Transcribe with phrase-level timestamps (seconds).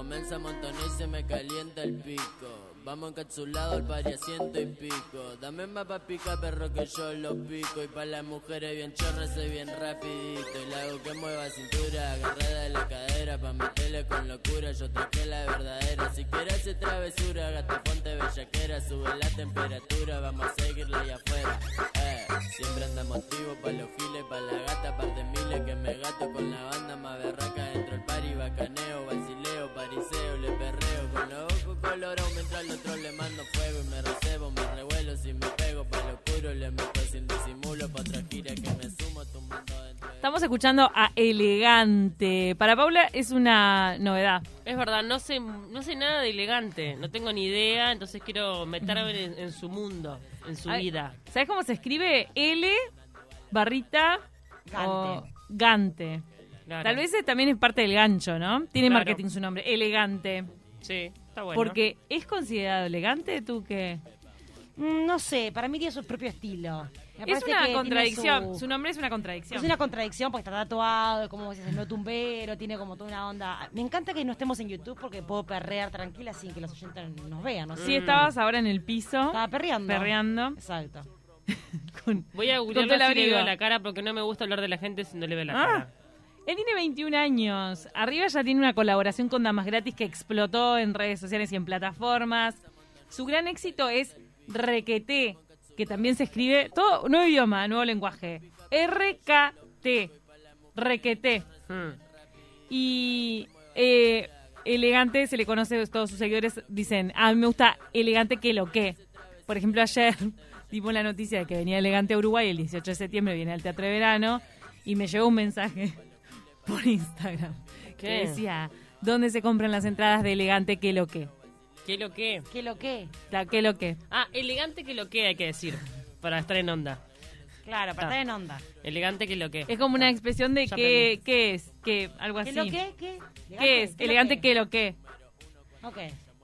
[0.00, 2.70] comienza a montonar y se me calienta el pico.
[2.84, 5.36] Vamos encapsulado al pari a ciento y pico.
[5.38, 7.82] Dame más pa' pica, perro, que yo lo pico.
[7.82, 10.56] Y pa' las mujeres bien chorras soy bien rapidito.
[10.56, 13.38] Y la que mueva cintura, agarrada de la cadera.
[13.38, 16.14] Pa' meterle con locura, yo traje la verdadera.
[16.14, 18.80] Si quieres hacer travesura, gata fonte bellaquera.
[18.80, 21.60] Sube la temperatura, vamos a seguirla allá afuera.
[21.96, 22.26] Eh,
[22.56, 25.60] siempre anda motivo pa' los giles, pa' la gata, par de miles.
[25.66, 28.34] Que me gato con la banda más berraca dentro del pari.
[28.40, 29.39] Bacaneo, vacileo,
[29.80, 31.00] pariseo, le perreo.
[31.12, 35.16] Con los ojos colorados mientras al otro le mando fuego y me recebo, me revuelo
[35.16, 38.90] si me pego pa' lo oscuro le meto sin disimulo pa' otra gira que me
[38.90, 40.14] sumo tumbando dentro de...
[40.14, 42.54] Estamos escuchando a Elegante.
[42.56, 44.42] Para Paula es una novedad.
[44.64, 48.66] Es verdad, no sé, no sé nada de elegante, no tengo ni idea, entonces quiero
[48.66, 51.14] meterme en, en su mundo, en su Ay, vida.
[51.32, 52.28] ¿Sabes cómo se escribe?
[52.34, 52.68] L
[53.50, 54.20] barrita
[54.76, 56.22] o Gante.
[56.70, 56.84] Claro.
[56.84, 58.64] Tal vez también es parte del gancho, ¿no?
[58.66, 59.04] Tiene Claro.
[59.04, 60.44] marketing su nombre, Elegante.
[60.80, 61.60] Sí, está bueno.
[61.60, 63.98] Porque es considerado elegante, tú que
[64.76, 66.88] Mm, No sé, para mí tiene su propio estilo.
[67.26, 68.54] Me es una contradicción.
[68.54, 68.66] su- Su...
[68.66, 69.58] nombre es una contradicción.
[69.58, 73.28] Es una contradicción porque está tatuado, como si se no tumbero, tiene como toda una
[73.28, 73.68] onda.
[73.72, 77.10] Me encanta que no estemos en YouTube porque puedo perrear tranquila sin que los oyentes
[77.28, 77.68] nos vean.
[77.68, 77.76] ¿no?
[77.76, 79.88] Sí, estabas ahora en el piso Estaba perreando.
[79.88, 80.46] perreando.
[80.56, 81.00] Exacto.
[82.04, 83.36] con- Voy a googlearla si le abrigo.
[83.36, 85.44] veo la cara porque no me gusta hablar de la gente si no le veo
[85.44, 85.66] la Ah.
[85.66, 85.92] cara.
[86.46, 87.88] Él tiene 21 años.
[87.94, 91.64] Arriba ya tiene una colaboración con Damas Gratis que explotó en redes sociales y en
[91.64, 92.56] plataformas.
[93.08, 94.16] Su gran éxito es
[94.48, 95.36] Requeté,
[95.76, 98.40] que también se escribe todo nuevo idioma, nuevo lenguaje.
[98.70, 100.10] RKT.
[100.74, 101.42] Requeté.
[101.68, 101.90] Hmm.
[102.68, 104.28] Y eh,
[104.64, 108.52] elegante se le conoce a todos sus seguidores dicen, a mí me gusta elegante que
[108.52, 108.96] lo que.
[109.46, 110.14] Por ejemplo, ayer
[110.70, 113.62] dimos la noticia de que venía elegante a Uruguay el 18 de septiembre viene al
[113.62, 114.40] Teatro de Verano
[114.84, 115.92] y me llegó un mensaje
[116.66, 117.54] por Instagram
[117.98, 118.26] que ¿Qué?
[118.28, 121.28] decía, ¿dónde se compran las entradas de elegante que lo que?
[121.86, 122.42] ¿Qué lo que?
[122.52, 123.08] ¿Qué lo que?
[123.30, 123.96] La que lo que.
[124.10, 125.74] Ah, elegante que lo que hay que decir,
[126.20, 126.98] para estar en onda.
[127.64, 128.10] Claro, para Ah.
[128.10, 128.60] estar en onda.
[128.82, 129.64] Elegante que lo que.
[129.68, 132.58] Es como una expresión de qué, qué es, qué, algo ¿Qué así.
[132.58, 132.92] lo que?
[132.98, 133.18] ¿Qué?
[133.58, 133.94] ¿Qué es?
[133.98, 134.94] Elegante que lo que.
[135.82, 135.98] Ok.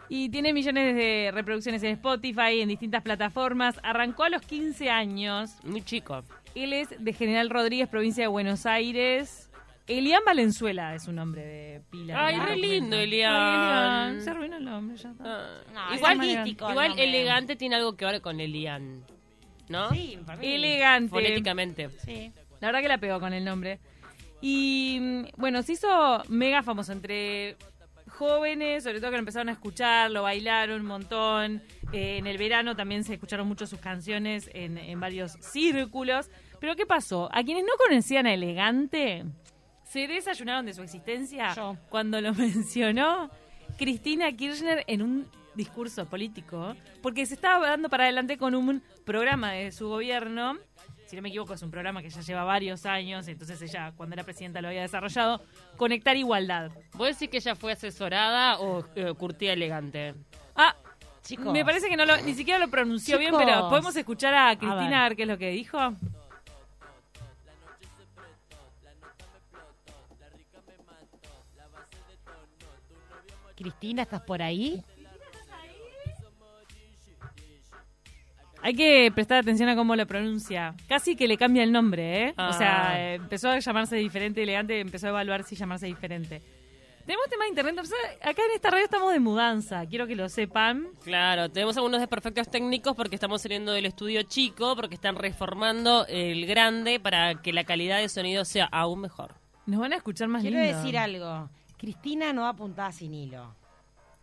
[0.08, 3.78] Y tiene millones de reproducciones en Spotify, en distintas plataformas.
[3.82, 5.50] Arrancó a los 15 años.
[5.64, 6.22] Muy chico.
[6.54, 9.45] Él es de General Rodríguez, provincia de Buenos Aires.
[9.86, 12.26] Elian Valenzuela es su nombre de pila.
[12.26, 13.34] Ay, re lindo, Elian.
[13.34, 14.22] Elian.
[14.22, 15.24] Se arruinó el nombre, ya está.
[15.24, 15.62] Ah.
[15.72, 17.04] No, igual artístico el igual nombre.
[17.04, 19.04] elegante tiene algo que ver con Elian.
[19.69, 19.91] ¿no?
[19.91, 20.47] Sí, para mí.
[20.47, 21.10] Elegante.
[21.10, 21.91] Fonéticamente.
[22.04, 22.32] Sí.
[22.60, 23.80] La verdad que la pegó con el nombre.
[24.41, 27.56] Y mm, bueno, se hizo mega famoso entre
[28.08, 31.62] jóvenes, sobre todo que lo empezaron a escuchar, lo bailaron un montón.
[31.92, 36.30] Eh, en el verano también se escucharon mucho sus canciones en, en varios círculos.
[36.60, 37.28] Pero ¿qué pasó?
[37.32, 39.24] A quienes no conocían a Elegante,
[39.88, 41.76] se desayunaron de su existencia Yo.
[41.88, 43.30] cuando lo mencionó
[43.78, 49.52] Cristina Kirchner en un discurso político, porque se estaba dando para adelante con un programa
[49.52, 50.58] de su gobierno,
[51.06, 54.14] si no me equivoco es un programa que ya lleva varios años, entonces ella cuando
[54.14, 55.41] era presidenta lo había desarrollado,
[55.76, 56.72] Conectar Igualdad.
[56.94, 60.14] ¿Vos decís que ella fue asesorada o eh, curtida elegante?
[60.54, 60.74] Ah,
[61.22, 61.53] Chicos.
[61.53, 64.58] me parece que no lo, ni siquiera lo pronunció bien, pero ¿podemos escuchar a ver.
[64.58, 65.78] Cristina a ver qué es lo que dijo?
[73.56, 74.82] Cristina, ¿estás por ahí?
[78.62, 80.74] Hay que prestar atención a cómo lo pronuncia.
[80.88, 82.30] Casi que le cambia el nombre, ¿eh?
[82.36, 82.52] O Ah.
[82.52, 86.42] sea, eh, empezó a llamarse diferente, elegante, empezó a evaluar si llamarse diferente.
[87.04, 87.78] Tenemos tema de internet.
[87.78, 87.96] o sea,
[88.28, 89.86] acá en esta radio estamos de mudanza.
[89.86, 90.88] Quiero que lo sepan.
[91.04, 96.46] Claro, tenemos algunos desperfectos técnicos porque estamos saliendo del estudio chico, porque están reformando el
[96.46, 99.34] grande para que la calidad de sonido sea aún mejor.
[99.66, 100.76] Nos van a escuchar más Quiero lindo.
[100.76, 101.48] decir algo.
[101.78, 103.54] Cristina no va apuntada sin hilo.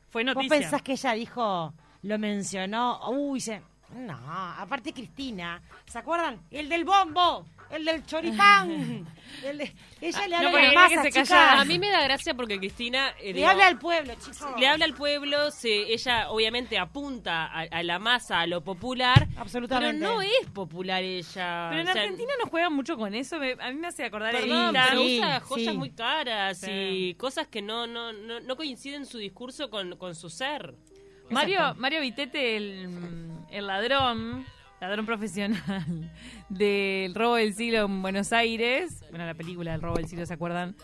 [0.09, 0.59] Fue ¿Vos noticia.
[0.59, 3.09] pensás que ella dijo, lo mencionó?
[3.09, 3.61] Uy, se...
[3.95, 4.17] No,
[4.57, 6.39] aparte Cristina, ¿se acuerdan?
[6.49, 9.05] El del bombo, el del choripán.
[9.43, 11.29] el de- Ella le Ah, habla no, a que se chicas.
[11.29, 11.61] callara.
[11.61, 13.09] A mí me da gracia porque Cristina...
[13.19, 14.45] eh, Le digo, habla al pueblo, chicos.
[14.59, 19.27] le habla al pueblo, se, ella obviamente apunta a, a la masa, a lo popular,
[19.37, 19.99] Absolutamente.
[19.99, 21.67] pero no es popular ella.
[21.69, 23.39] Pero en O sea, Argentina nos juegan mucho con eso.
[23.39, 25.77] me- a mí me hace acordar Perdón, pero Sí, usa joyas sí.
[25.77, 26.71] muy caras Sí.
[26.71, 30.73] y cosas que no, no, no, no coinciden su discurso con, con su ser.
[31.29, 34.45] Mario, Mario Vitete, el, el ladrón,
[34.83, 35.61] ladrón profesional
[36.49, 40.33] del robo del siglo en Buenos Aires, bueno, la película del robo del siglo, ¿se
[40.33, 40.75] acuerdan?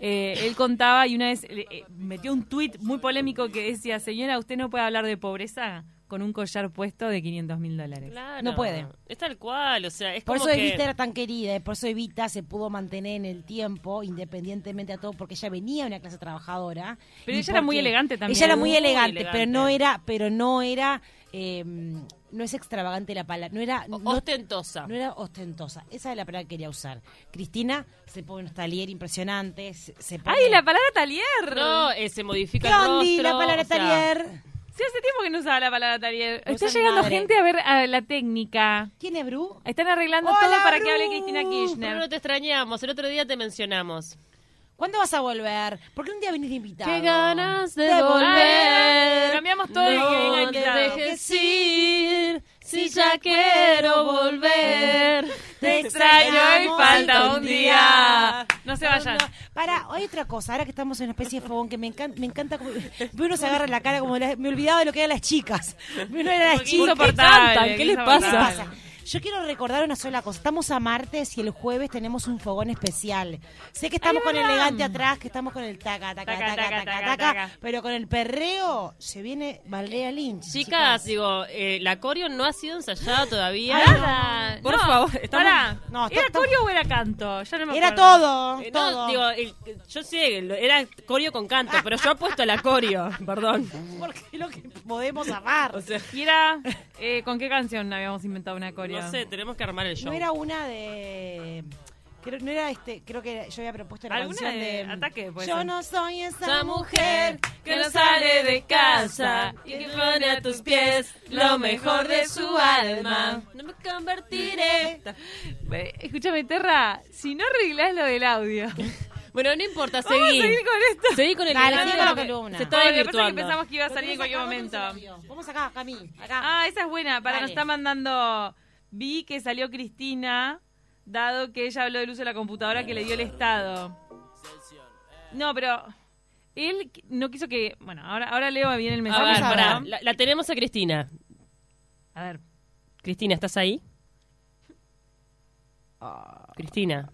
[0.00, 4.00] Eh, él contaba y una vez eh, eh, metió un tuit muy polémico que decía,
[4.00, 8.10] señora, usted no puede hablar de pobreza con un collar puesto de 500 mil dólares.
[8.12, 8.42] Claro.
[8.42, 8.86] No puede.
[9.06, 10.68] Es tal cual, o sea, es Por como eso que...
[10.68, 14.92] Evita era tan querida, y por eso Evita se pudo mantener en el tiempo, independientemente
[14.92, 16.98] a todo, porque ella venía de una clase trabajadora.
[17.26, 18.36] Pero ella era muy elegante también.
[18.36, 19.38] Ella era muy, Muy elegante, elegante.
[19.38, 21.02] pero no era, pero no era,
[21.32, 21.64] eh,
[22.30, 24.86] no es extravagante la palabra, no era, o- no, ostentosa.
[24.86, 25.84] no era ostentosa.
[25.90, 27.00] Esa es la palabra que quería usar.
[27.30, 30.36] Cristina se pone unos talier impresionantes, se, se pone...
[30.36, 31.24] ¡Ay, la palabra talier!
[31.56, 33.22] No, eh, se modifica ¿Qué el rostro.
[33.22, 34.42] la palabra o sea, talier?
[34.76, 36.42] Sí, hace tiempo que no usaba la palabra talier.
[36.46, 37.16] No Está llegando madre.
[37.16, 38.90] gente a ver a la técnica.
[39.00, 39.60] ¿Quién es Bru?
[39.64, 41.96] Están arreglando Hola, todo para que hable Cristina Pero Kirchner.
[41.96, 44.18] no te extrañamos, el otro día te mencionamos.
[44.78, 45.80] ¿Cuándo vas a volver?
[45.92, 46.88] ¿Por qué un día viniste invitado?
[46.88, 48.12] Qué ganas de, De volver.
[48.12, 49.32] volver.
[49.32, 50.94] Cambiamos todo no invitado.
[50.94, 55.26] te dejes ir, si ya quiero volver.
[55.60, 58.46] Te extraño y falta un día.
[58.64, 59.18] No se vayan.
[59.52, 62.20] Para, hay otra cosa, ahora que estamos en una especie de fogón que me encanta,
[62.20, 62.70] me encanta como
[63.18, 65.76] uno se agarra la cara como la- me olvidaba de lo que eran las chicas.
[66.08, 66.72] Uno era las chicas.
[66.86, 67.76] insoportable, cantan?
[67.76, 68.66] ¿Qué les pasa?
[69.10, 70.36] Yo quiero recordar una sola cosa.
[70.38, 73.38] Estamos a martes y el jueves tenemos un fogón especial.
[73.72, 76.56] Sé que estamos Ay, con elegante atrás, que estamos con el taca, taca, Taca, taca,
[76.56, 77.16] taca, taca, taca, taca,
[77.46, 77.50] taca.
[77.60, 80.44] pero con el perreo se viene Valdea Lynch.
[80.52, 83.78] Chicas, digo, eh, la coreo no ha sido ensayada todavía.
[83.82, 84.60] Nada.
[84.62, 85.80] Por No, favor, estamos- pará.
[85.90, 87.42] No, ¿Era coreo o era canto?
[87.44, 88.18] Ya no me Era acuerdo.
[88.18, 88.90] todo, Eh, todo.
[88.92, 89.54] No, digo, el-
[89.88, 93.70] yo sé, era coreo con canto, pero yo he puesto la coreo, perdón.
[93.98, 95.74] Porque es lo que podemos amar.
[95.74, 96.58] O sea, ¿Y era
[97.00, 99.00] eh, con qué canción habíamos inventado una coreo?
[99.00, 100.10] no sé, tenemos que armar el show.
[100.10, 101.64] No era una de.
[102.22, 105.32] Creo, no era este, creo que yo había propuesto la ¿Alguna canción de de, Ataque,
[105.46, 110.60] Yo no soy esa, mujer que no sale de casa y que pone a tus
[110.60, 113.42] pies lo mejor de su alma.
[113.54, 115.00] No me convertiré.
[115.70, 118.66] Eh, Escúchame, Terra, si no arreglás lo del audio.
[119.32, 120.40] Bueno, no importa, Vamos a seguí.
[120.40, 121.16] seguir con esto.
[121.16, 122.56] Seguí con el Dale, con la columna.
[122.58, 123.04] Se está que
[123.34, 124.78] pensamos que iba a salir en cualquier momento.
[125.28, 126.40] Vamos acá, Cami, acá.
[126.42, 127.20] Ah, esa es buena.
[127.20, 128.54] Para, nos está mandando.
[128.90, 130.60] Vi que salió Cristina,
[131.04, 133.96] dado que ella habló del uso de la computadora que le dio el Estado.
[135.32, 135.84] No, pero.
[136.54, 137.76] Él no quiso que.
[137.80, 139.24] Bueno, ahora, ahora leo bien el A mensaje.
[139.34, 139.88] ver, a pará, ver.
[139.88, 141.08] la, la tenemos a Cristina.
[142.14, 142.40] A ver.
[143.02, 143.80] Cristina, ¿estás ahí?
[146.56, 147.08] Cristina.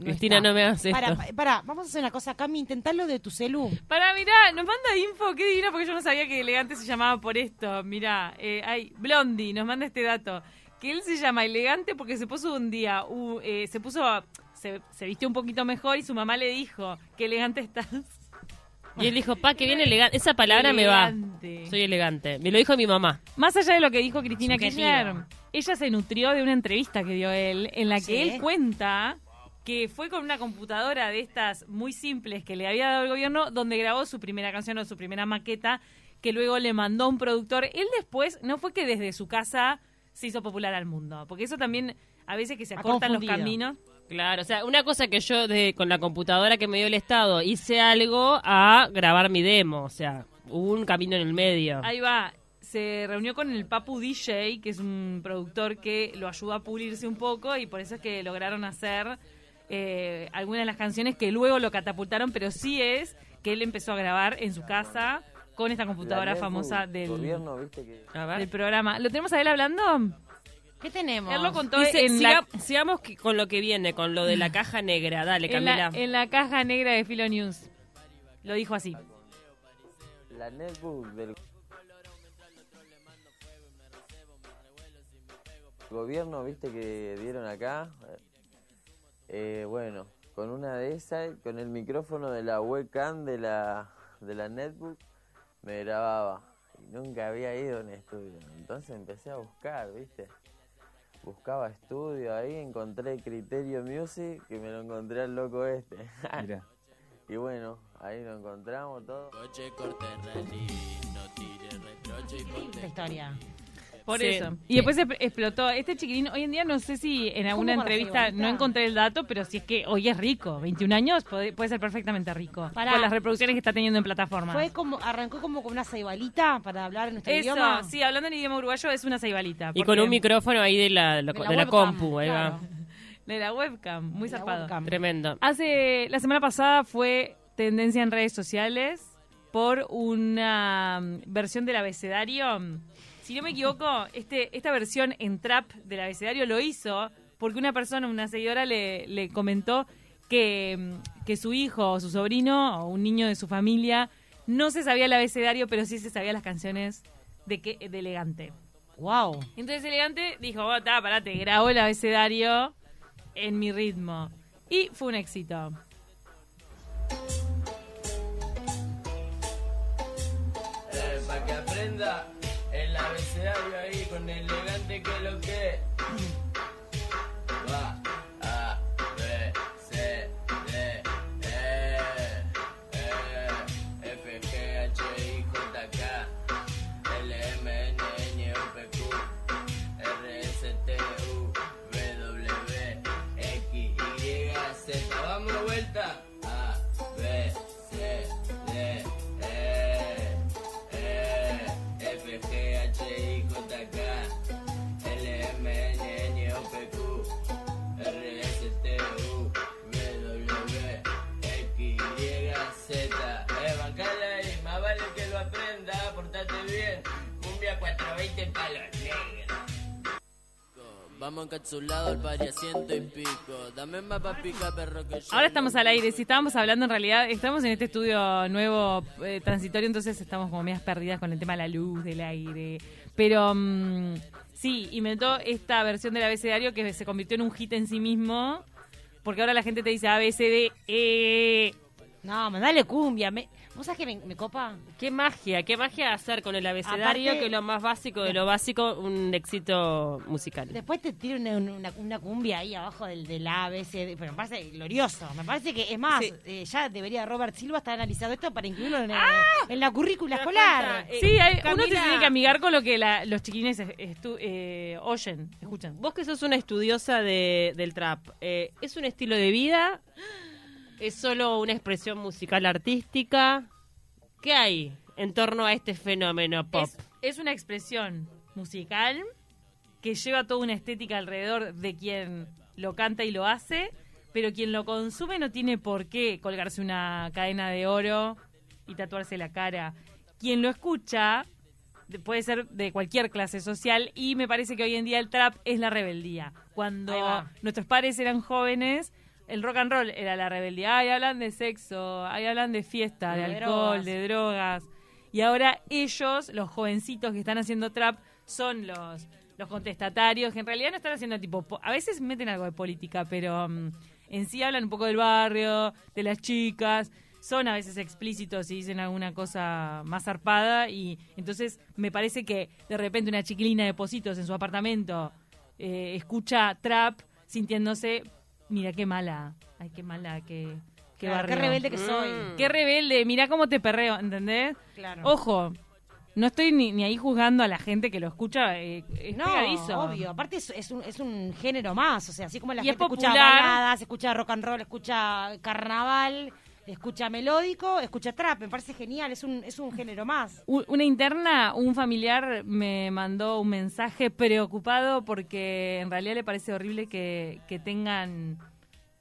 [0.00, 0.48] Cristina, está.
[0.48, 0.98] no me hagas esto.
[0.98, 3.70] Para, para, vamos a hacer una cosa, Cami, intentalo de tu celu.
[3.88, 7.20] Para, mirá, nos manda info, qué divino, porque yo no sabía que Elegante se llamaba
[7.20, 7.82] por esto.
[7.84, 10.42] Mirá, eh, hay Blondie nos manda este dato,
[10.80, 14.02] que él se llama Elegante porque se puso un día, uh, eh, se puso,
[14.52, 17.86] se, se vistió un poquito mejor y su mamá le dijo, que elegante estás.
[18.96, 20.16] Y él dijo, pa, que bien elegante.
[20.16, 21.12] Esa palabra me va.
[21.68, 22.38] Soy elegante.
[22.38, 23.20] Me lo dijo mi mamá.
[23.36, 24.56] Más allá de lo que dijo Cristina.
[24.56, 25.14] Kirchner,
[25.52, 28.16] ella se nutrió de una entrevista que dio él, en la que Sí.
[28.16, 29.16] él cuenta
[29.64, 33.50] que fue con una computadora de estas muy simples que le había dado el gobierno,
[33.50, 35.80] donde grabó su primera canción o su primera maqueta,
[36.20, 37.64] que luego le mandó un productor.
[37.64, 39.80] Él después, no fue que desde su casa
[40.12, 41.96] se hizo popular al mundo, porque eso también,
[42.26, 43.76] a veces que se acortan los caminos.
[44.08, 46.94] Claro, o sea, una cosa que yo de, con la computadora que me dio el
[46.94, 49.82] Estado hice algo a grabar mi demo.
[49.84, 51.80] O sea, hubo un camino en el medio.
[51.82, 52.34] Ahí va.
[52.60, 57.06] Se reunió con el Papu DJ, que es un productor que lo ayudó a pulirse
[57.06, 59.18] un poco y por eso es que lograron hacer
[59.68, 63.92] eh, algunas de las canciones que luego lo catapultaron, pero sí es que él empezó
[63.92, 65.22] a grabar en su casa
[65.54, 68.04] con esta computadora famosa del, gobierno, viste que
[68.38, 68.98] del programa.
[68.98, 69.82] ¿Lo tenemos a él hablando?
[70.80, 71.32] ¿Qué tenemos?
[71.32, 74.36] Él lo contó Dice, en, siga- la, sigamos con lo que viene, con lo de
[74.36, 75.24] la caja negra.
[75.24, 76.02] Dale, en, la, Camila.
[76.02, 77.70] en la caja negra de Filo News.
[78.42, 78.94] Lo dijo así.
[80.30, 81.34] la netbook del
[85.90, 87.88] gobierno, viste que dieron acá.
[89.28, 93.90] Eh, bueno, con una de esas, con el micrófono de la webcam de la
[94.20, 94.98] de la netbook,
[95.62, 96.42] me grababa.
[96.78, 98.38] Y nunca había ido a un estudio.
[98.56, 100.28] Entonces empecé a buscar, viste.
[101.22, 105.96] Buscaba estudio ahí, encontré Criterio Music, que me lo encontré al loco este.
[107.28, 109.30] y bueno, ahí lo encontramos todo.
[109.30, 110.66] Coche, corte, rally,
[111.14, 113.38] no tire reproche y ponte Esta historia.
[114.04, 114.26] Por Sí.
[114.26, 114.56] eso.
[114.68, 115.70] Y después expl- explotó.
[115.70, 119.24] Este chiquilín, hoy en día no sé si en alguna entrevista no encontré el dato,
[119.26, 120.60] pero si es que hoy es rico.
[120.60, 122.70] 21 años puede, puede ser perfectamente rico.
[122.74, 122.92] Pará.
[122.92, 124.54] Con las reproducciones que está teniendo en plataformas.
[124.54, 127.82] Fue como, arrancó como con una ceibalita para hablar en nuestro Eso, idioma.
[127.84, 129.70] sí, hablando en idioma uruguayo es una ceibalita.
[129.74, 132.18] Y con un micrófono ahí de la, la- De la de la webcam, compu.
[132.18, 132.56] Ahí claro.
[132.56, 132.60] va.
[133.24, 134.60] De la webcam, muy De zarpado.
[134.64, 134.84] webcam.
[134.84, 135.38] Tremendo.
[135.40, 139.00] Hace, la semana pasada fue tendencia en redes sociales
[139.50, 142.60] por una mm, versión del abecedario.
[143.24, 147.72] Si no me equivoco, este, esta versión en trap del abecedario lo hizo porque una
[147.72, 149.86] persona, una seguidora, le, le comentó
[150.28, 154.10] que, mm, que su hijo o su sobrino o un niño de su familia
[154.46, 157.02] no se sabía el abecedario, pero sí se sabía las canciones
[157.46, 158.52] de, que, de elegante.
[158.98, 159.40] Wow.
[159.56, 162.74] Entonces elegante dijo, oh, ta, parate, grabó el abecedario
[163.34, 164.30] en mi ritmo.
[164.68, 165.72] Y fue un éxito.
[170.92, 172.33] Eh, para que aprenda
[172.94, 175.80] el abecedario ahí con el elegante que lo que
[221.24, 223.56] Vamos encapsulado al pari ciento y pico.
[223.74, 225.26] Dame más pa' pica, perro, que yo.
[225.30, 226.12] Ahora estamos al aire.
[226.12, 230.62] Si estábamos hablando, en realidad, estamos en este estudio nuevo eh, transitorio, entonces estamos como
[230.62, 232.76] medias perdidas con el tema de la luz, del aire.
[233.16, 234.16] Pero mm,
[234.52, 238.62] sí, inventó esta versión del abecedario que se convirtió en un hit en sí mismo.
[239.22, 241.74] Porque ahora la gente te dice A, B, C, D, E.
[242.22, 243.30] No, mandale cumbia.
[243.30, 244.76] Me, ¿Vos sabés que me, me copa?
[244.98, 248.32] Qué magia, qué magia hacer con el abecedario, Aparte- que es lo más básico de
[248.32, 250.68] lo básico, un éxito musical.
[250.72, 254.16] Después te tiro una, una, una cumbia ahí abajo del, del A, B, C, D,
[254.16, 255.28] pero me parece glorioso.
[255.36, 256.32] Me parece que, es más, Sí.
[256.44, 259.42] eh, ya debería Robert Silva estar analizado esto para incluirlo en, el- ¡Ah!
[259.68, 261.06] en la currícula escolar.
[261.10, 263.80] Eh, Sí, hay- uno se Camila- tiene que amigar con lo que la- los chiquines
[263.80, 266.00] estu- eh, oyen, escuchan.
[266.00, 270.00] Vos que sos una estudiosa de, del trap, eh, ¿es un estilo de vida?
[270.98, 273.64] ¿Es solo una expresión musical artística?
[274.40, 276.84] ¿Qué hay en torno a este fenómeno pop?
[276.84, 279.22] Es, es una expresión musical
[280.00, 282.46] que lleva toda una estética alrededor de quien
[282.76, 283.90] lo canta y lo hace,
[284.32, 288.36] pero quien lo consume no tiene por qué colgarse una cadena de oro
[288.86, 289.94] y tatuarse la cara.
[290.38, 291.44] Quien lo escucha
[292.08, 295.30] de- puede ser de cualquier clase social y me parece que hoy en día el
[295.30, 296.52] trap es la rebeldía.
[296.74, 299.12] Cuando nuestros padres eran jóvenes,
[299.48, 300.98] el rock and roll era la rebeldía.
[300.98, 304.04] Ahí hablan de sexo, ahí hablan de fiesta, de, De alcohol, drogas.
[304.04, 304.84] de drogas.
[305.32, 309.26] Y ahora ellos, los jovencitos que están haciendo trap, son los,
[309.58, 311.62] los contestatarios, que en realidad no están haciendo tipo...
[311.62, 313.90] po- A veces meten algo de política, pero mm,
[314.28, 317.10] en sí hablan un poco del barrio, de las chicas.
[317.40, 320.88] Son a veces explícitos y dicen alguna cosa más zarpada.
[320.88, 325.32] Y entonces me parece que de repente una chiquilina de Positos en su apartamento
[325.78, 328.22] eh, escucha trap sintiéndose...
[328.68, 329.54] Mira qué mala.
[329.78, 330.76] Ay, qué mala, qué...
[331.18, 332.28] Qué, Claro, qué rebelde que soy.
[332.28, 332.56] Mm.
[332.56, 334.76] Qué rebelde, mira cómo te perreo, ¿entendés?
[334.96, 335.22] Claro.
[335.24, 335.72] Ojo,
[336.34, 339.44] no estoy ni, ni ahí juzgando a la gente que lo escucha, eh, es No,
[339.44, 340.00] pegadizo.
[340.00, 340.30] obvio.
[340.30, 342.28] Aparte es, es un, es un género más.
[342.28, 343.62] O sea, así como la Y es gente escucha popular.
[343.62, 346.52] baladas, escucha rock and roll, escucha carnaval,
[346.86, 348.60] escucha melódico, escucha trap.
[348.60, 349.32] Me parece genial.
[349.32, 350.62] Es un, es un género más.
[350.66, 357.06] Una interna, un familiar me mandó un mensaje preocupado porque en realidad le parece horrible
[357.06, 358.58] que, que tengan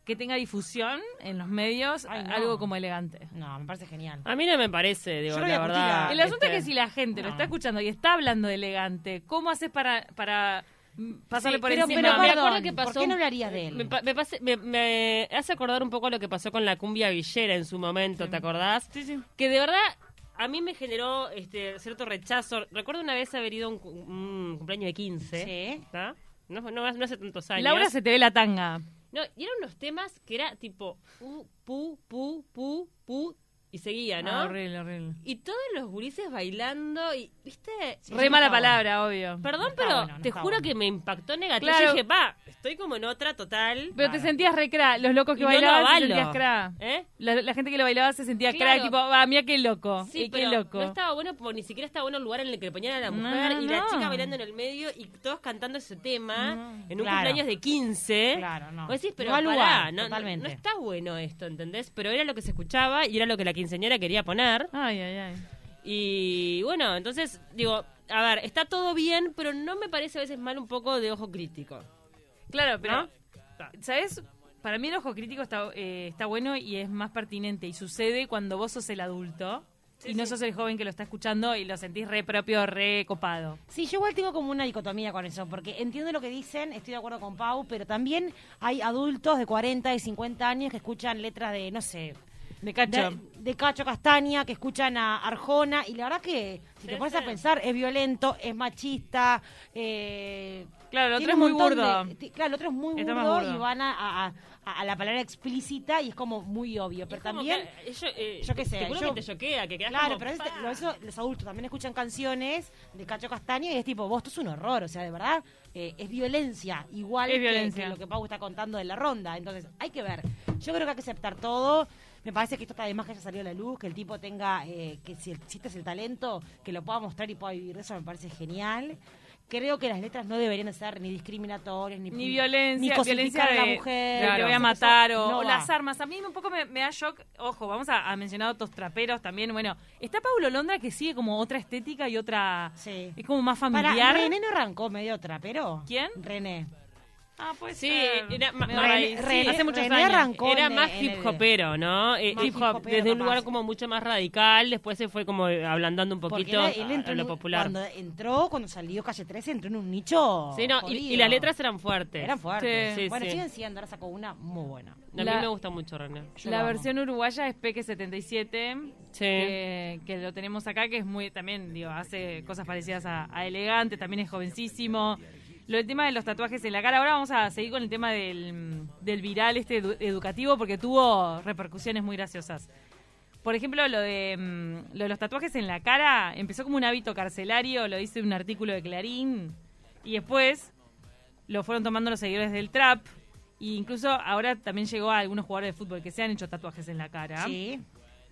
[0.05, 2.36] que tenga difusión en los medios Ay, a- no.
[2.36, 3.29] algo como elegante.
[3.32, 4.20] No, me parece genial.
[4.25, 6.12] A mí no me parece, digo, Yo lo voy la a verdad.
[6.12, 7.34] El asunto este, es que si la gente lo no.
[7.36, 11.88] está escuchando y está hablando de elegante, ¿cómo haces para, para Sí, por pero, encima?
[11.88, 13.75] pero Me acuerdo que pasó ¿por qué no hablarías de él?
[13.75, 16.75] Me, pa- me pase- me- me hace acordar un poco lo que pasó con la
[16.77, 18.88] cumbia villera en su momento, ¿te acordás?
[18.91, 19.19] Sí, sí.
[19.35, 19.77] Que de verdad
[20.35, 22.65] a mí me generó este cierto rechazo.
[22.71, 25.43] Recuerdo una vez haber ido a un, cu- un cumpleaños de 15.
[25.45, 25.83] Sí.
[26.50, 27.63] No, no, no hace tantos años.
[27.63, 28.81] Laura se te ve la tanga.
[29.12, 33.35] No, y eran unos temas que era tipo pu, pu, pu, pu,
[33.73, 34.29] y seguía, ¿no?
[34.31, 35.15] Ah, horrible, horrible.
[35.25, 37.71] y todos los gurises bailando, y, ¿viste?
[38.01, 39.39] Sí, Re no mala palabra, obvio.
[39.41, 40.61] Perdón, No pero bueno, no te juro bueno.
[40.61, 41.71] que me impactó negativo.
[41.71, 41.85] Claro.
[41.87, 43.91] Yo dije, pa, estoy como en otra total.
[43.97, 44.99] Pero te sentías re cra.
[44.99, 46.73] Los locos que Y no lo bailaban se sentías cra.
[46.79, 47.05] ¿Eh?
[47.17, 48.73] La, la gente que lo bailaba se sentía Claro.
[48.79, 50.05] cra, tipo, va, mira qué loco.
[50.11, 50.77] Sí, eh, qué loco.
[50.77, 52.93] no estaba bueno porque ni siquiera estaba bueno el lugar en el que le ponían
[52.93, 55.95] a la No, mujer y la chica bailando en el medio y todos cantando ese
[55.95, 56.71] tema No.
[56.89, 57.17] en un Claro.
[57.27, 58.35] cumpleaños de 15.
[58.37, 58.85] Claro, no.
[58.87, 60.47] Vos decís, pero No al pará, lugar, no, no- totalmente.
[60.47, 61.89] no está bueno esto, ¿entendés?
[61.89, 64.67] Pero era lo que se escuchaba y era lo que la quinceañera quería poner.
[64.74, 65.36] Ay, ay, ay.
[65.84, 70.38] Y bueno, entonces digo, a ver, está todo bien, pero no me parece a veces
[70.38, 71.79] mal un poco de ojo crítico.
[72.51, 73.10] Claro, pero, ¿No?
[73.82, 74.22] ¿sabes?
[74.62, 77.67] Para mí el ojo crítico está, eh, está bueno y es más pertinente.
[77.67, 79.63] Y sucede cuando vos sos el adulto
[80.05, 83.05] y no sos el joven que lo está escuchando y lo sentís re propio, re
[83.05, 83.58] copado.
[83.67, 86.91] Sí, yo igual tengo como una dicotomía con eso, porque entiendo lo que dicen, estoy
[86.91, 91.22] de acuerdo con Pau, pero también hay adultos de 40 y 50 años que escuchan
[91.22, 92.13] letras de, no sé,
[92.63, 93.10] De Cacho.
[93.12, 97.12] de, de Cacho Castaña, que escuchan a Arjona, y la verdad que, si te pones
[97.13, 97.20] sí.
[97.20, 99.41] a pensar, es violento, es machista,
[99.74, 102.05] eh, Claro, el otro es muy burdo.
[102.05, 103.55] de- claro, el otro es muy burdo, burdo.
[103.55, 104.34] y van a, a- a-
[104.79, 107.62] a la palabra explícita y es como muy obvio, pero también...
[107.84, 109.89] que, eh, yo, eh, yo qué sé, te juro yo- que te choquea, que quedas
[109.91, 114.20] Claro, como, pero los adultos también escuchan canciones de Cacho Castaña y es tipo, vos,
[114.20, 115.43] esto es un horror, o sea, de verdad,
[115.74, 117.84] eh, es violencia, igual Es que- violencia.
[117.86, 119.36] que lo que Pau está contando de la ronda.
[119.36, 120.22] Entonces, hay que ver.
[120.60, 121.88] Yo creo que hay que aceptar todo.
[122.23, 124.19] Me parece que esto está además que haya salido a la luz, que el tipo
[124.19, 127.81] tenga, eh, que si existe el talento, que lo pueda mostrar y pueda vivir de
[127.81, 128.97] eso, me parece genial.
[129.49, 133.45] Creo que las letras no deberían de ser ni discriminatorias, ni, Ni violencia, ni violencia
[133.45, 134.21] de, a la mujer.
[134.21, 135.99] de te voy a Eso matar o, no o las armas.
[135.99, 137.19] A mí un poco me, me da shock.
[137.37, 139.51] Ojo, vamos a, a mencionar otros traperos también.
[139.51, 142.71] Bueno, está Paulo Londra que sigue como otra estética y otra.
[142.73, 143.11] Sí.
[143.15, 144.15] Es como más Para, familiar.
[144.15, 145.83] René no arrancó medio trapero.
[145.85, 146.09] ¿Quién?
[146.15, 146.65] René.
[147.45, 147.91] Ah, pues Sí,
[148.29, 149.17] era René-.
[149.17, 150.09] Sí, René- hace muchos René años.
[150.13, 152.15] arrancó Era más en hip hopero, ¿no?
[152.15, 155.45] Eh, Más hip hop desde un lugar como mucho más radical, después se fue como
[155.47, 157.63] ablandando un poquito él, él a- entró a en lo popular.
[157.63, 160.51] Cuando entró, cuando salió Calle 13, entró en un nicho.
[160.55, 162.23] Sí, no, y, las letras eran fuertes.
[162.23, 162.95] eran fuertes.
[162.95, 163.01] Sí.
[163.03, 163.31] Sí, bueno, sí.
[163.31, 164.91] siguen siendo, ahora sacó una muy buena.
[165.15, 166.21] A mí me gusta mucho René.
[166.38, 168.77] Yo la versión uruguaya es Peque 77.
[169.12, 169.19] Sí.
[169.19, 173.45] Que, que lo tenemos acá, que es muy también, digo, hace cosas parecidas a, a
[173.45, 175.17] Elegante, también es jovencísimo.
[175.67, 177.89] Lo del tema de los tatuajes en la cara, ahora vamos a seguir con el
[177.89, 182.70] tema del, del viral este edu- educativo porque tuvo repercusiones muy graciosas.
[183.43, 186.84] Por ejemplo, lo de, mm, lo de los tatuajes en la cara empezó como un
[186.84, 189.53] hábito carcelario, lo dice un artículo de Clarín,
[190.03, 190.72] y después
[191.48, 193.05] lo fueron tomando los seguidores del trap,
[193.62, 196.88] e incluso ahora también llegó a algunos jugadores de fútbol que se han hecho tatuajes
[196.89, 197.46] en la cara.
[197.46, 197.79] Sí.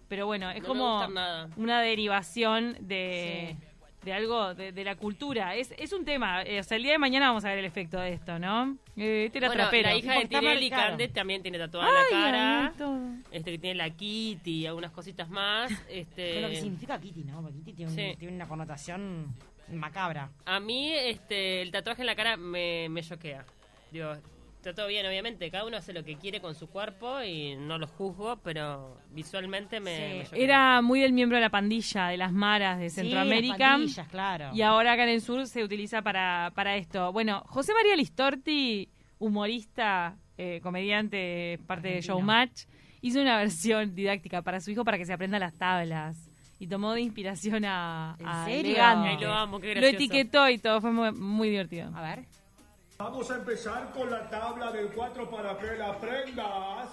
[0.09, 1.07] Pero bueno, es No como
[1.55, 3.55] una derivación de,
[4.03, 5.55] de algo, de, de la cultura.
[5.55, 6.41] Es, es un tema.
[6.43, 8.77] eh, o sea, el día de mañana vamos a ver el efecto de esto, ¿no?
[8.97, 9.89] Eh, este era Bueno, trapero.
[9.89, 10.89] la hija de Porque está Tinelli, marcado.
[10.89, 12.73] Cande, también tiene tatuada Ay, la cara.
[12.79, 13.21] ay.
[13.31, 15.71] Este que tiene la Kitty y algunas cositas más.
[15.89, 17.41] Este, Con lo que significa Kitty, ¿no?
[17.41, 19.35] Porque Kitty tiene, un- tiene una connotación
[19.71, 20.29] macabra.
[20.45, 23.45] A mí este, el tatuaje en la cara me, me choquea.
[23.91, 24.13] Digo,
[24.61, 25.49] está todo bien, obviamente.
[25.49, 29.79] Cada uno hace lo que quiere con su cuerpo y no lo juzgo, pero visualmente
[29.79, 30.17] me, Sí.
[30.19, 30.43] me choquea.
[30.43, 33.57] Era muy del miembro de la pandilla, de las maras de Sí, las Centroamérica.
[33.71, 34.49] pandillas, claro.
[34.53, 37.11] y ahora acá en el sur se utiliza para, para esto.
[37.11, 42.01] Bueno, José María Listorti, humorista, eh, comediante, parte de.
[42.01, 42.65] Showmatch,
[43.01, 46.27] hizo una versión didáctica para su hijo para que se aprenda las tablas.
[46.59, 48.71] Y tomó de inspiración a, ¿En a serio?
[48.73, 49.09] Elegante.
[49.09, 49.95] Ay, lo amo, qué Lo gracioso.
[49.95, 51.89] etiquetó y todo, fue muy, muy divertido.
[51.95, 52.25] A ver.
[53.03, 56.87] Vamos a empezar con la tabla del 4 para que la aprendas.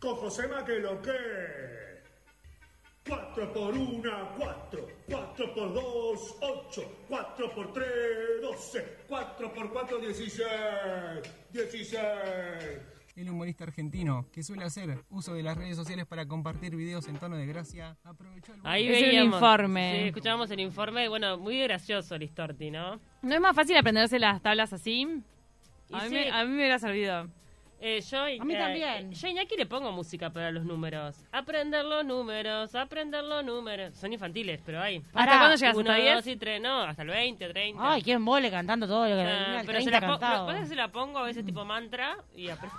[0.00, 2.02] Con Josema que lo que.
[3.06, 4.88] 4 por 1, 4.
[5.06, 6.82] 4 por 2, 8.
[7.08, 7.88] 4 por 3,
[8.42, 8.98] 12.
[9.06, 10.42] 4 por 4, 16.
[11.52, 12.93] 16.
[13.16, 17.16] El humorista argentino, que suele hacer uso de las redes sociales para compartir videos en
[17.18, 19.34] tono de gracia, aprovechó el Ahí Es veíamos.
[19.36, 19.98] informe.
[20.00, 21.08] Sí, escuchábamos el informe.
[21.08, 22.98] Bueno, muy gracioso el Listorti, ¿no?
[23.22, 25.04] ¿No es más fácil aprenderse las tablas así?
[25.92, 26.14] A mí, sí.
[26.14, 27.28] me, a mí me hubiera servido.
[27.80, 29.12] Eh, yo, A mí eh, también.
[29.12, 31.16] Yo a Iñaki le pongo música para los números.
[31.30, 33.94] Aprender los números, aprender los números.
[33.94, 35.04] Son infantiles, pero hay.
[35.12, 35.76] ¿Hasta cuándo llegas?
[35.76, 36.14] Uno, ¿Hasta 10?
[36.16, 37.92] dos y tres, no, hasta el 20, 30.
[37.92, 40.46] Ay, qué mole cantando todo lo que Ah, el pero se 30 la, po- cantado.
[40.46, 42.70] pasa que se la pongo a veces tipo mantra y apre-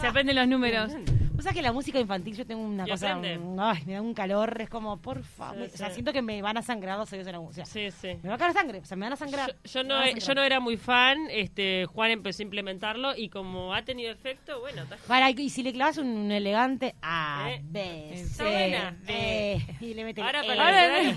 [0.00, 0.92] Se aprenden los números.
[1.38, 3.38] O sea que la música infantil yo tengo una Y cosa, aprende.
[3.38, 6.20] mm, ay, me da un calor, es como, por favor, Sí, o sea, siento que
[6.20, 7.64] me van a sangrar los oídos en la música.
[7.64, 8.18] Sí, sí.
[8.22, 9.56] Me va a caer sangre, o sea, me van a sangrar.
[9.64, 13.30] Yo, no, a he- yo no era muy fan, este Juan empezó a implementarlo y
[13.30, 17.46] como ha tenido efecto, bueno, está- Para, y si le clavas un, un elegante A,
[17.52, 18.96] Eh, B, está C, buena.
[19.08, 20.46] E, y le mete el ahora E.
[20.46, 21.12] con Ahora la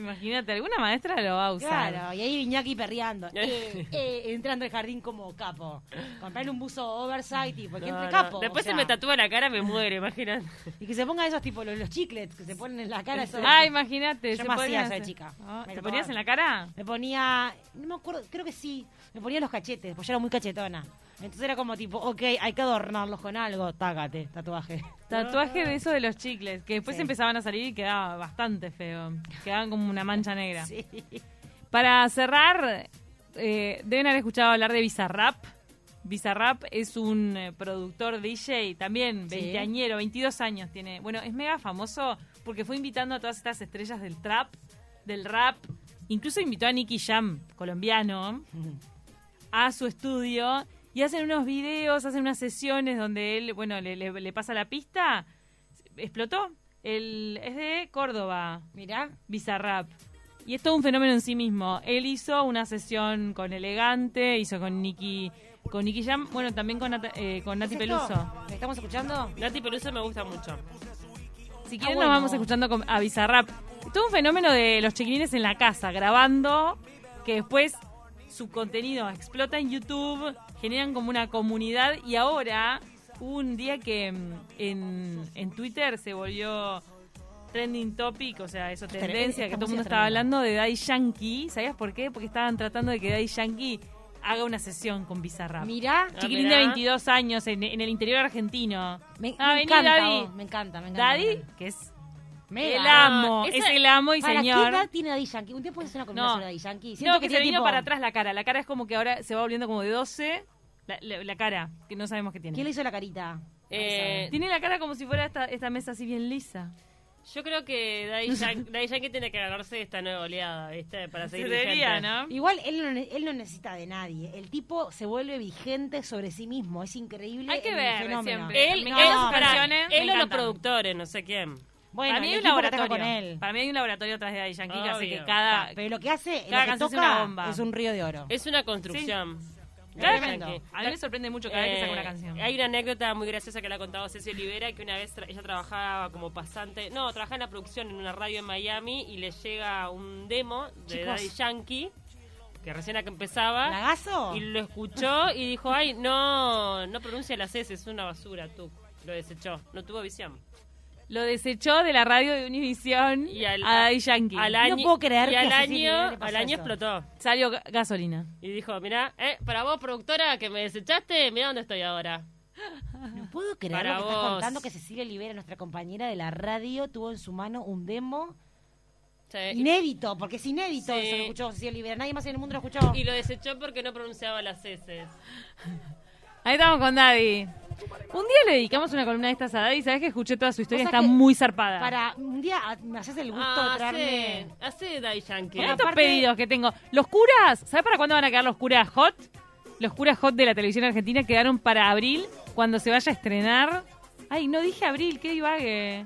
[0.00, 1.92] Imagínate, alguna maestra lo va a usar.
[1.92, 5.82] Claro, y ahí Viñaki perreando, eh, eh, entrando al jardín como capo.
[6.20, 8.10] Comprarle un buzo oversight, tipo, que No, entre no.
[8.10, 8.40] capo.
[8.40, 10.46] Después o sea, se me tatúa la cara, me muero, imagínate.
[10.80, 13.22] Y que se ponga esos, tipo, los, los chiclets que se ponen en la cara.
[13.24, 14.36] esos- Ah, imagínate.
[14.36, 15.34] Yo me hacía esa chica.
[15.66, 16.68] Me ¿Te ponías en la cara?
[16.76, 20.18] Me ponía, no me acuerdo, creo que sí, me ponía los cachetes, pues yo era
[20.18, 20.84] muy cachetona.
[21.20, 24.82] Entonces era como tipo, ok, hay que adornarlos con algo, tágate, tatuaje.
[25.08, 27.02] Tatuaje de eso de los chicles, que después Sí.
[27.02, 29.12] empezaban a salir y quedaba bastante feo.
[29.44, 30.64] Quedaban como una mancha negra.
[30.64, 30.84] Sí.
[31.70, 32.88] Para cerrar,
[33.36, 35.36] eh, deben haber escuchado hablar de Bizarrap.
[36.04, 39.36] Bizarrap es un eh, productor DJ, también Sí.
[39.36, 41.00] veinteañero, 22 años tiene.
[41.00, 44.48] Bueno, es mega famoso porque fue invitando a todas estas estrellas del trap,
[45.04, 45.56] del rap.
[46.08, 48.42] Incluso invitó a Nicky Jam, colombiano,
[49.52, 54.12] a su estudio y hacen unos videos, hacen unas sesiones donde él, bueno, le, le-
[54.20, 55.26] le pasa la pista.
[55.96, 56.50] Explotó.
[56.82, 58.62] El, es de Córdoba.
[58.74, 59.88] Mirá, Bizarrap.
[60.46, 61.80] Y es todo un fenómeno en sí mismo.
[61.84, 65.30] Él hizo una sesión con Elegante, hizo con Nicky
[65.70, 67.78] con Nicky Jam, bueno, también con, Nat- eh, con Nati ¿Es?
[67.78, 68.32] Peluso.
[68.48, 69.30] ¿Me estamos escuchando?
[69.36, 70.56] Nati Peluso me gusta mucho.
[71.66, 72.10] Si quieren bueno.
[72.10, 73.48] nos vamos escuchando con, a Bizarrap.
[73.92, 76.78] Todo un fenómeno de los chiquilines en la casa, grabando,
[77.26, 77.74] que después
[78.28, 82.80] su contenido explota en YouTube, generan como una comunidad y ahora
[83.20, 86.82] hubo un día que mm, en, en Twitter se volvió
[87.52, 90.76] trending topic, o sea, eso tendencia, que todo el mundo es estaba hablando de Daddy
[90.76, 91.48] Yankee.
[91.50, 92.10] ¿Sabías por qué?
[92.10, 93.80] Porque estaban tratando de que Daddy Yankee
[94.22, 95.64] haga una sesión con Bizarrap.
[95.66, 96.58] Mirá, Ah, Chiquilín mirá.
[96.58, 99.00] de 22 años en, en el interior argentino.
[99.18, 100.28] me, Ah, me vení, encanta, Daddy.
[100.36, 100.90] me encanta, me encanta.
[100.90, 101.56] me Daddy, encanta.
[101.56, 101.89] que es
[102.50, 102.80] Mega.
[102.80, 104.62] el amo, esa- es el amo y ¿Para señor.
[104.62, 105.54] qué edad tiene Daddy Yankee?
[105.54, 106.40] ¿Un tiempo puede ser una combinación No.
[106.40, 106.96] de Daddy Yankee?
[106.96, 108.32] Siento No, que, se tiene vino tipo- para atrás la cara.
[108.32, 110.44] La cara es como que ahora se va volviendo como de 12.
[110.86, 112.54] La, la- la cara, que no sabemos qué tiene.
[112.54, 113.40] ¿Quién le hizo la carita?
[113.70, 116.74] Eh, Tiene la cara como si fuera esta, esta mesa así bien lisa.
[117.34, 118.28] Yo creo que Daddy,
[118.64, 121.08] Yan- Daddy Yankee tiene que ganarse esta nueva oleada, ¿viste?
[121.10, 122.08] Para Se seguir debería, vigente.
[122.08, 122.26] ¿no?
[122.34, 124.32] Igual él no, él no necesita de nadie.
[124.34, 126.82] El tipo se vuelve vigente sobre sí mismo.
[126.82, 127.52] Es increíble.
[127.52, 128.22] Hay que el ver fenómeno.
[128.24, 128.72] siempre.
[128.72, 131.54] Él, Me él, sus canciones, él o los productores, no sé quién.
[131.92, 132.88] Bueno, para mí hay un laboratorio.
[132.88, 133.38] con él.
[133.40, 135.18] Para mí hay un laboratorio atrás de Daddy Yankee que hace Obvio.
[135.18, 135.70] que cada...
[135.74, 137.50] Pero lo que hace, Cada lo que es una bomba.
[137.50, 138.26] es un río de oro.
[138.28, 139.38] Es una construcción.
[139.96, 140.62] Yankee.
[140.72, 142.40] A mí me sorprende mucho cada vez que saca una Eh, canción.
[142.40, 145.26] Hay una anécdota muy graciosa que la ha contado Ceci Olivera, que una vez tra-
[145.28, 149.18] ella trabajaba como pasante, no, trabajaba en la producción en una radio en Miami y
[149.18, 151.06] le llega un demo de Chicos.
[151.06, 151.90] Daddy Yankee,
[152.64, 154.36] que recién empezaba, ¿Lagazo?
[154.36, 158.70] y lo escuchó y dijo, ay, no, no pronuncia las S, es una basura, tú.
[159.04, 160.38] Lo desechó, no tuvo visión.
[161.10, 164.36] Lo desechó de la radio de Univision Y al- a Daddy Yankee.
[164.38, 166.62] Al No año, puedo creer y que al año, al año eso.
[166.62, 167.04] explotó.
[167.18, 168.26] Salió ga- gasolina.
[168.40, 172.24] Y dijo, mira, eh, para vos, productora, que me desechaste, mira dónde estoy ahora.
[173.14, 174.30] No puedo creer Para lo que estás vos.
[174.34, 178.36] contando que Cecilia Olivera, nuestra compañera de la radio, tuvo en su mano un demo
[179.30, 179.38] Sí.
[179.54, 181.00] inédito, porque es inédito Sí.
[181.06, 181.96] eso que escuchó Cecilia Olivera.
[181.96, 182.92] Nadie más en el mundo lo escuchó.
[182.94, 185.06] Y lo desechó porque no pronunciaba las S.
[186.44, 187.48] Ahí estamos con Daddy.
[188.12, 189.82] Un día le dedicamos una columna de estas a Daddy.
[189.82, 191.80] Sabes que escuché toda su historia, está muy zarpada.
[191.80, 194.46] Para un día ah, me haces el gusto Ah, de traerme...
[194.60, 195.58] hace, hace Daddy Yankee.
[195.58, 196.72] Con estos aparte- pedidos que tengo.
[196.92, 199.14] Los curas, ¿sabes para cuándo van a quedar los curas hot?
[199.78, 203.84] Los curas hot de la televisión argentina quedaron para abril, cuando se vaya a estrenar.
[204.28, 206.04] Ay, no dije abril, qué divague.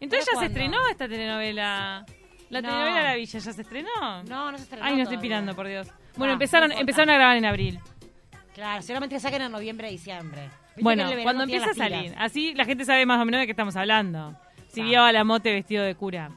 [0.00, 2.04] Entonces ya ¿Pero se estrenó esta telenovela.
[2.50, 2.68] La No.
[2.68, 4.22] telenovela La Villa, ¿ya se estrenó?
[4.28, 5.88] No, no se estrenó Ay, no estoy pirando, por Dios.
[6.16, 7.80] Bueno, Ah, empezaron, empezaron a grabar en abril.
[8.54, 10.48] Claro, seguramente saquen en noviembre, diciembre.
[10.80, 13.76] Bueno, cuando empieza a salir, así la gente sabe más o menos de qué estamos
[13.76, 14.36] hablando.
[14.68, 16.30] Si vio a la mote vestido de cura.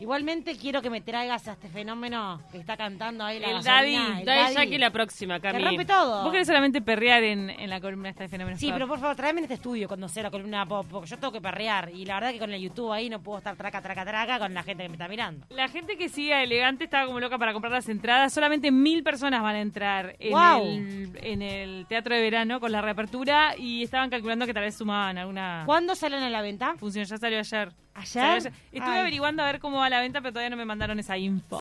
[0.00, 3.74] Igualmente quiero que me traigas a este fenómeno que está cantando ahí la El gasolina,
[4.02, 4.20] Daddy.
[4.20, 4.54] el Daddy Daddy.
[4.54, 5.64] Yankee la próxima, Que Cami.
[5.64, 6.22] rompe todo.
[6.22, 8.74] Vos querés solamente perrear en, en la columna esta de Fenómenos Sí, Pop.
[8.74, 11.32] pero por favor, tráeme en este estudio cuando sea la columna pop, porque yo tengo
[11.32, 11.90] que perrear.
[11.92, 14.54] Y la verdad que con el YouTube ahí no puedo estar traca, traca, traca con
[14.54, 15.46] la gente que me está mirando.
[15.50, 18.32] La gente que sigue a Elegante estaba como loca para comprar las entradas.
[18.32, 22.80] Solamente mil personas van a entrar en, el, en el teatro de verano con la
[22.80, 26.74] reapertura y estaban calculando que tal vez sumaban alguna ¿Cuándo salen a la venta?
[26.78, 27.04] función.
[27.04, 27.72] Ya salió ayer.
[27.98, 28.06] ¿Ayer?
[28.06, 28.52] Salió ayer.
[28.72, 29.00] Estuve Ay.
[29.00, 31.56] averiguando a ver cómo va la venta, pero todavía no me mandaron esa info.